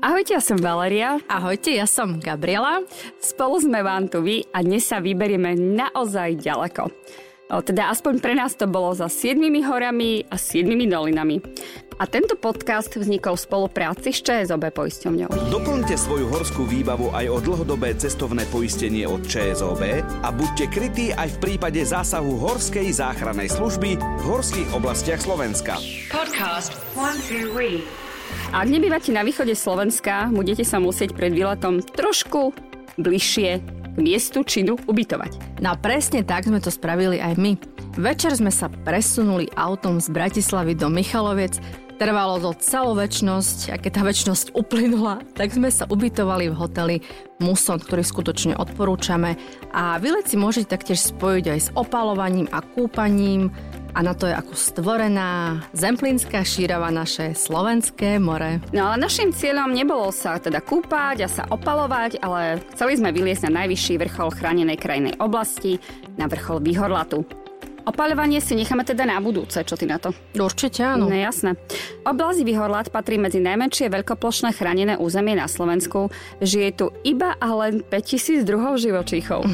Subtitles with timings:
[0.00, 1.20] Ahojte, ja som Valeria.
[1.28, 2.80] Ahojte, ja som Gabriela.
[3.20, 6.88] Spolu sme vám tu vy a dnes sa vyberieme naozaj ďaleko.
[7.52, 11.44] O, teda aspoň pre nás to bolo za siedmimi horami a siedmimi dolinami.
[12.00, 15.52] A tento podcast vznikol v spolupráci s ČSOB poisťovňou.
[15.52, 21.36] Doplňte svoju horskú výbavu aj o dlhodobé cestovné poistenie od ČSOB a buďte krytí aj
[21.36, 25.76] v prípade zásahu Horskej záchrannej služby v horských oblastiach Slovenska.
[26.08, 27.52] Podcast One, two,
[28.50, 32.50] ak nebývate na východe Slovenska, budete sa musieť pred výletom trošku
[32.98, 33.50] bližšie
[33.90, 35.62] k miestu činu ubytovať.
[35.62, 37.52] No presne tak sme to spravili aj my.
[37.98, 41.58] Večer sme sa presunuli autom z Bratislavy do Michaloviec,
[42.00, 46.96] trvalo to celú väčnosť a keď tá väčnosť uplynula, tak sme sa ubytovali v hoteli
[47.44, 49.36] Muson, ktorý skutočne odporúčame
[49.76, 53.52] a výlet si môžete taktiež spojiť aj s opalovaním a kúpaním,
[53.94, 58.62] a na to je ako stvorená Zemplínska šírava naše slovenské more.
[58.70, 63.50] No ale našim cieľom nebolo sa teda kúpať a sa opalovať, ale chceli sme vyliesť
[63.50, 65.82] na najvyšší vrchol chránenej krajnej oblasti,
[66.18, 67.39] na vrchol Výhorlatu.
[67.88, 70.12] Opaľovanie si necháme teda na budúce, čo ty na to?
[70.36, 71.08] Určite áno.
[71.08, 71.56] No jasné.
[72.04, 76.12] Oblasť Vyhorlat patrí medzi najmenšie veľkoplošné chránené územie na Slovensku.
[76.44, 79.44] Žije tu iba a len 5000 druhov živočíchov.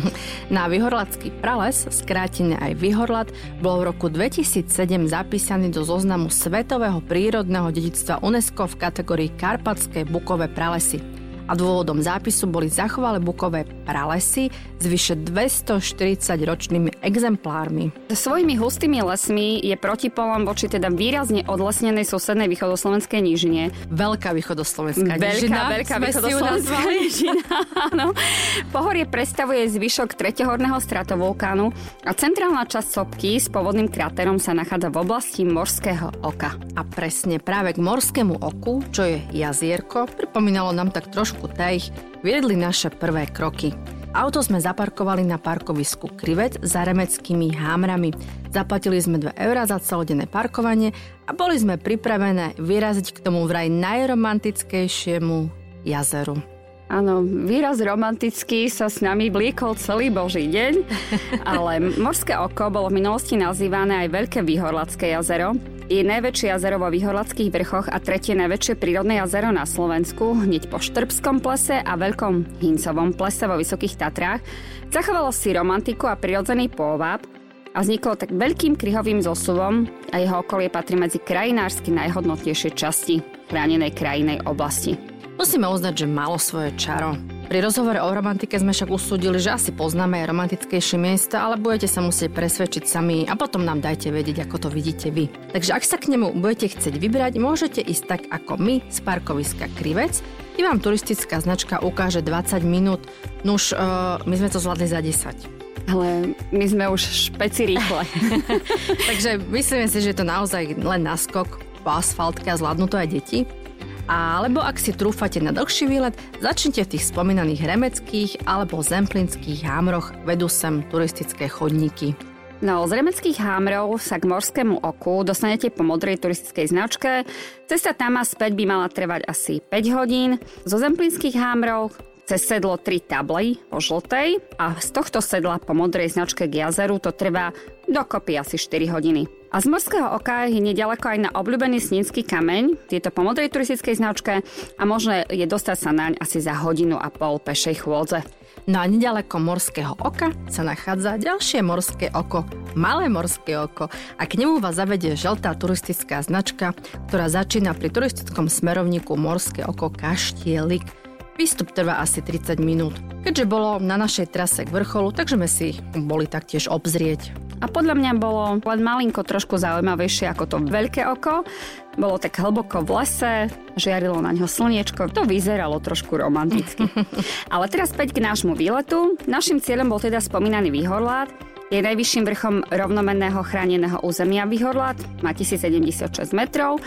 [0.56, 4.68] na Vyhorlatský prales, skrátene aj Vyhorlat, bol v roku 2007
[5.10, 11.21] zapísaný do zoznamu Svetového prírodného dedictva UNESCO v kategórii Karpatské bukové pralesy
[11.52, 14.48] a dôvodom zápisu boli zachovalé bukové pralesy
[14.80, 16.16] s vyše 240
[16.48, 17.92] ročnými exemplármi.
[18.08, 23.62] Svojimi hustými lesmi je protipolom voči teda výrazne odlesnenej susednej východoslovenskej nížine.
[23.92, 25.68] Veľká východoslovenská nížina.
[25.68, 27.44] Veľká, veľká východoslovenská nížina.
[27.92, 28.16] Áno.
[28.72, 31.68] Pohorie predstavuje zvyšok treťohorného stratovulkánu
[32.08, 36.56] a centrálna časť sopky s pôvodným kráterom sa nachádza v oblasti Morského oka.
[36.78, 42.54] A presne práve k Morskému oku, čo je jazierko, pripomínalo nám tak trošku Tejch viedli
[42.58, 43.74] naše prvé kroky.
[44.12, 48.12] Auto sme zaparkovali na parkovisku Krivec za remeckými hámrami.
[48.52, 50.92] Zaplatili sme 2 eurá za celodenné parkovanie
[51.24, 55.48] a boli sme pripravené vyraziť k tomu vraj najromantickejšiemu
[55.88, 56.51] jazeru.
[56.92, 60.84] Áno, výraz romantický sa s nami blíkol celý boží deň,
[61.56, 65.56] ale Morské oko bolo v minulosti nazývané aj Veľké Výhorlacké jazero.
[65.88, 70.84] Je najväčšie jazero vo Výhorlackých vrchoch a tretie najväčšie prírodné jazero na Slovensku, hneď po
[70.84, 74.44] Štrbskom plese a Veľkom Hincovom plese vo Vysokých Tatrách.
[74.92, 77.24] Zachovalo si romantiku a prirodzený pôvab
[77.72, 83.96] a vzniklo tak veľkým kryhovým zosuvom a jeho okolie patrí medzi krajinársky najhodnotnejšie časti chránenej
[83.96, 85.11] krajinej oblasti.
[85.40, 87.16] Musíme uznať, že malo svoje čaro.
[87.48, 91.84] Pri rozhovore o romantike sme však usúdili, že asi poznáme aj romantickejšie miesta, ale budete
[91.84, 95.28] sa musieť presvedčiť sami a potom nám dajte vedieť, ako to vidíte vy.
[95.52, 99.68] Takže ak sa k nemu budete chcieť vybrať, môžete ísť tak ako my z parkoviska
[99.76, 100.24] Krivec,
[100.56, 103.04] kde vám turistická značka ukáže 20 minút.
[103.44, 105.92] Nuž, uh, my sme to zvládli za 10.
[105.92, 108.04] Ale my sme už špeci rýchle.
[109.12, 113.08] Takže myslíme si, že je to naozaj len naskok po asfaltke a zvládnu to aj
[113.10, 113.44] deti.
[114.10, 120.10] Alebo ak si trúfate na dlhší výlet, začnite v tých spomínaných remeckých alebo zemplinských hámroch,
[120.26, 122.18] vedú sem turistické chodníky.
[122.62, 127.26] No, z remeckých hámrov sa k morskému oku dostanete po modrej turistickej značke.
[127.66, 130.38] Cesta tam a späť by mala trvať asi 5 hodín.
[130.62, 131.90] Zo zemplínskych hámrov
[132.22, 137.02] cez sedlo 3 tably po žltej a z tohto sedla po modrej značke k jazeru
[137.02, 137.50] to trvá
[137.90, 139.41] dokopy asi 4 hodiny.
[139.52, 144.00] A z morského oka je nedaleko aj na obľúbený snínsky kameň, tieto po modrej turistickej
[144.00, 144.40] značke
[144.80, 148.24] a možné je dostať sa naň asi za hodinu a pol pešej chôdze.
[148.64, 154.40] No a nedaleko morského oka sa nachádza ďalšie morské oko, malé morské oko a k
[154.40, 156.72] nemu vás zavedie žltá turistická značka,
[157.12, 160.88] ktorá začína pri turistickom smerovníku Morské oko Kaštielik.
[161.36, 162.96] Výstup trvá asi 30 minút.
[163.20, 167.51] Keďže bolo na našej trase k vrcholu, takže sme si boli taktiež obzrieť.
[167.62, 171.46] A podľa mňa bolo len malinko trošku zaujímavejšie ako to veľké oko.
[171.94, 173.34] Bolo tak hlboko v lese,
[173.78, 176.90] žiarilo na ňo slniečko, to vyzeralo trošku romanticky.
[177.54, 179.14] Ale teraz späť k nášmu výletu.
[179.30, 181.30] Našim cieľom bol teda spomínaný Výhorlát,
[181.72, 186.82] je najvyšším vrchom rovnomenného chráneného územia Výhorlát, má 1076 metrov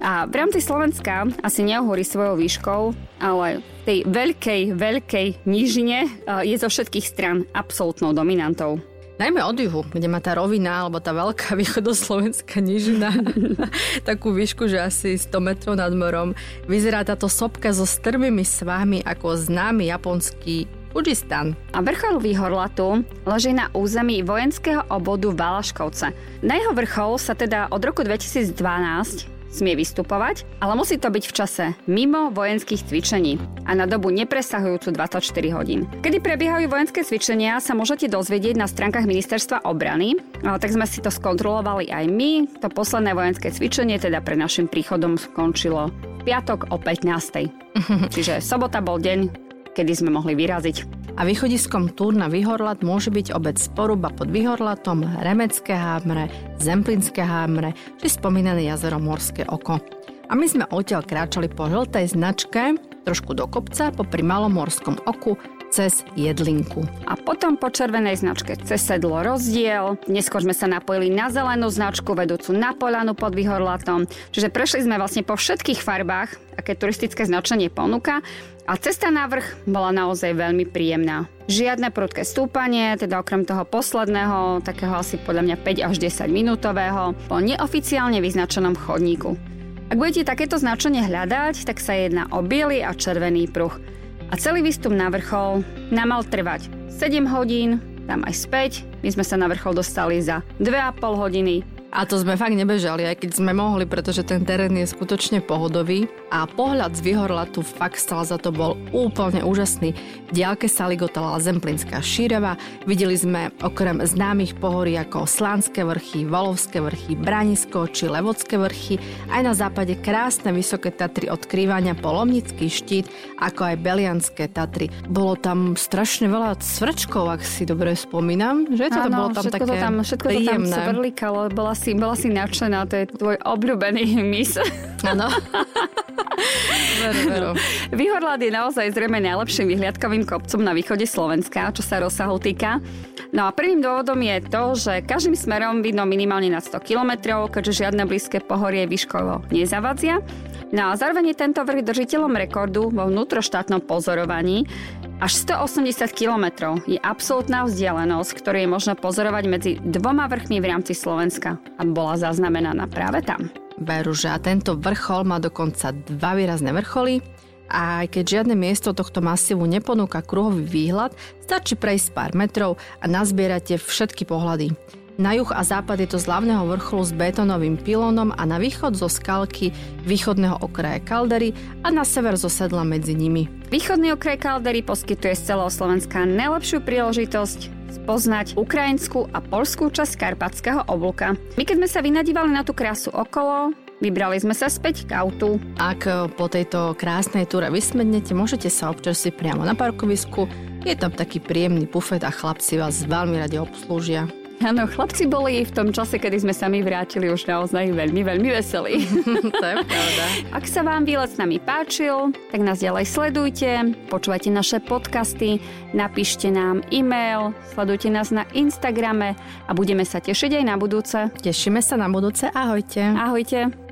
[0.00, 2.82] a v rámci Slovenska asi neohorí svojou výškou,
[3.22, 8.80] ale tej veľkej, veľkej nížine eh, je zo všetkých stran absolútnou dominantou.
[9.16, 13.16] Najmä od juhu, kde má tá rovina, alebo tá veľká východoslovenská nižina,
[14.08, 16.36] takú výšku, že asi 100 metrov nad morom,
[16.68, 21.52] vyzerá táto sopka so strmými svahmi ako známy japonský Fujistan.
[21.76, 26.12] A vrchol Výhorlatu leží na území vojenského obodu Valaškovce.
[26.40, 31.36] Na jeho vrchol sa teda od roku 2012 smie vystupovať, ale musí to byť v
[31.36, 35.84] čase mimo vojenských cvičení a na dobu nepresahujúcu 24 hodín.
[36.00, 41.02] Kedy prebiehajú vojenské cvičenia, sa môžete dozvedieť na stránkach ministerstva obrany, ale tak sme si
[41.02, 42.46] to skontrolovali aj my.
[42.62, 45.90] To posledné vojenské cvičenie teda pre našim príchodom skončilo
[46.26, 47.50] piatok o 15.
[48.14, 49.30] Čiže sobota bol deň,
[49.76, 50.95] kedy sme mohli vyraziť.
[51.16, 56.28] A východiskom túr na Vyhorlat môže byť obec Poruba pod Vyhorlatom, Remecké hámre,
[56.60, 59.80] Zemplinské hámre či spomínané jazero Morské oko.
[60.28, 62.76] A my sme odtiaľ kráčali po žltej značke,
[63.08, 65.40] trošku do kopca, po pri Malomorskom oku,
[65.76, 66.88] cez jedlinku.
[67.04, 70.00] A potom po červenej značke cez sedlo rozdiel.
[70.08, 74.08] Neskôr sme sa napojili na zelenú značku vedúcu na Polanu pod Vyhorlatom.
[74.32, 78.24] Čiže prešli sme vlastne po všetkých farbách, aké turistické značenie ponúka
[78.64, 81.28] a cesta na vrch bola naozaj veľmi príjemná.
[81.46, 87.12] Žiadne prudké stúpanie, teda okrem toho posledného, takého asi podľa mňa 5 až 10 minútového,
[87.28, 89.36] po neoficiálne vyznačenom chodníku.
[89.86, 93.76] Ak budete takéto značenie hľadať, tak sa jedná o biely a červený pruh.
[94.26, 95.62] A celý výstup na vrchol
[95.94, 97.78] nám mal trvať 7 hodín,
[98.10, 98.72] tam aj späť.
[99.06, 103.22] My sme sa na vrchol dostali za 2,5 hodiny a to sme fakt nebežali, aj
[103.22, 108.26] keď sme mohli, pretože ten terén je skutočne pohodový a pohľad z Vyhorlatu fakt stal
[108.26, 109.94] za to bol úplne úžasný.
[110.26, 116.82] V diálke sa ligotala Zemplinská šíreva, videli sme okrem známych pohorí ako Slánske vrchy, Volovské
[116.82, 118.98] vrchy, Branisko či Levodské vrchy,
[119.30, 123.06] aj na západe krásne vysoké Tatry od Krývania po Lomnický štít,
[123.38, 124.90] ako aj Belianské Tatry.
[125.06, 129.54] Bolo tam strašne veľa svrčkov, ak si dobre spomínam, že to, Áno, bolo tam všetko
[129.54, 130.74] také to tam, všetko príjemné.
[130.74, 134.56] to tam bola si, bola si nadšená, to je tvoj obľúbený mis.
[135.04, 135.28] Áno.
[137.04, 137.50] veru, veru.
[137.92, 142.80] Vyhorlad je naozaj zrejme najlepším vyhliadkovým kopcom na východe Slovenska, čo sa rozsahu týka.
[143.36, 147.12] No a prvým dôvodom je to, že každým smerom vidno minimálne na 100 km,
[147.52, 150.24] keďže žiadne blízke pohorie výškovo nezavadzia.
[150.74, 154.66] No a zároveň je tento vrch držiteľom rekordu vo vnútroštátnom pozorovaní.
[155.16, 160.92] Až 180 km je absolútna vzdialenosť, ktorú je možno pozorovať medzi dvoma vrchmi v rámci
[160.92, 163.48] Slovenska a bola zaznamenaná práve tam.
[163.80, 167.24] Veru, že a tento vrchol má dokonca dva výrazné vrcholy,
[167.66, 173.08] a aj keď žiadne miesto tohto masívu neponúka kruhový výhľad, stačí prejsť pár metrov a
[173.08, 174.76] nazbierate všetky pohľady.
[175.16, 179.00] Na juh a západ je to z hlavného vrcholu s betónovým pilónom a na východ
[179.00, 179.72] zo skalky
[180.04, 183.48] východného okraja kaldery a na sever zo sedla medzi nimi.
[183.72, 187.60] Východný okraj kaldery poskytuje z celého Slovenska najlepšiu príležitosť
[187.96, 191.32] spoznať ukrajinskú a polskú časť karpatského oblúka.
[191.56, 195.56] My keď sme sa vynadívali na tú krásu okolo, Vybrali sme sa späť k autu.
[195.80, 196.04] Ak
[196.36, 200.44] po tejto krásnej túre vysmednete, môžete sa občerstviť priamo na parkovisku.
[200.84, 204.28] Je tam taký príjemný bufet a chlapci vás veľmi radi obslúžia.
[204.64, 208.48] Áno, chlapci boli v tom čase, kedy sme sa my vrátili už naozaj veľmi, veľmi
[208.56, 209.04] veselí.
[209.60, 210.24] to je pravda.
[210.56, 215.60] Ak sa vám výlet s nami páčil, tak nás ďalej sledujte, počúvajte naše podcasty,
[215.92, 219.36] napíšte nám e-mail, sledujte nás na Instagrame
[219.68, 221.18] a budeme sa tešiť aj na budúce.
[221.44, 223.12] Tešíme sa na budúce, ahojte.
[223.12, 223.85] Ahojte.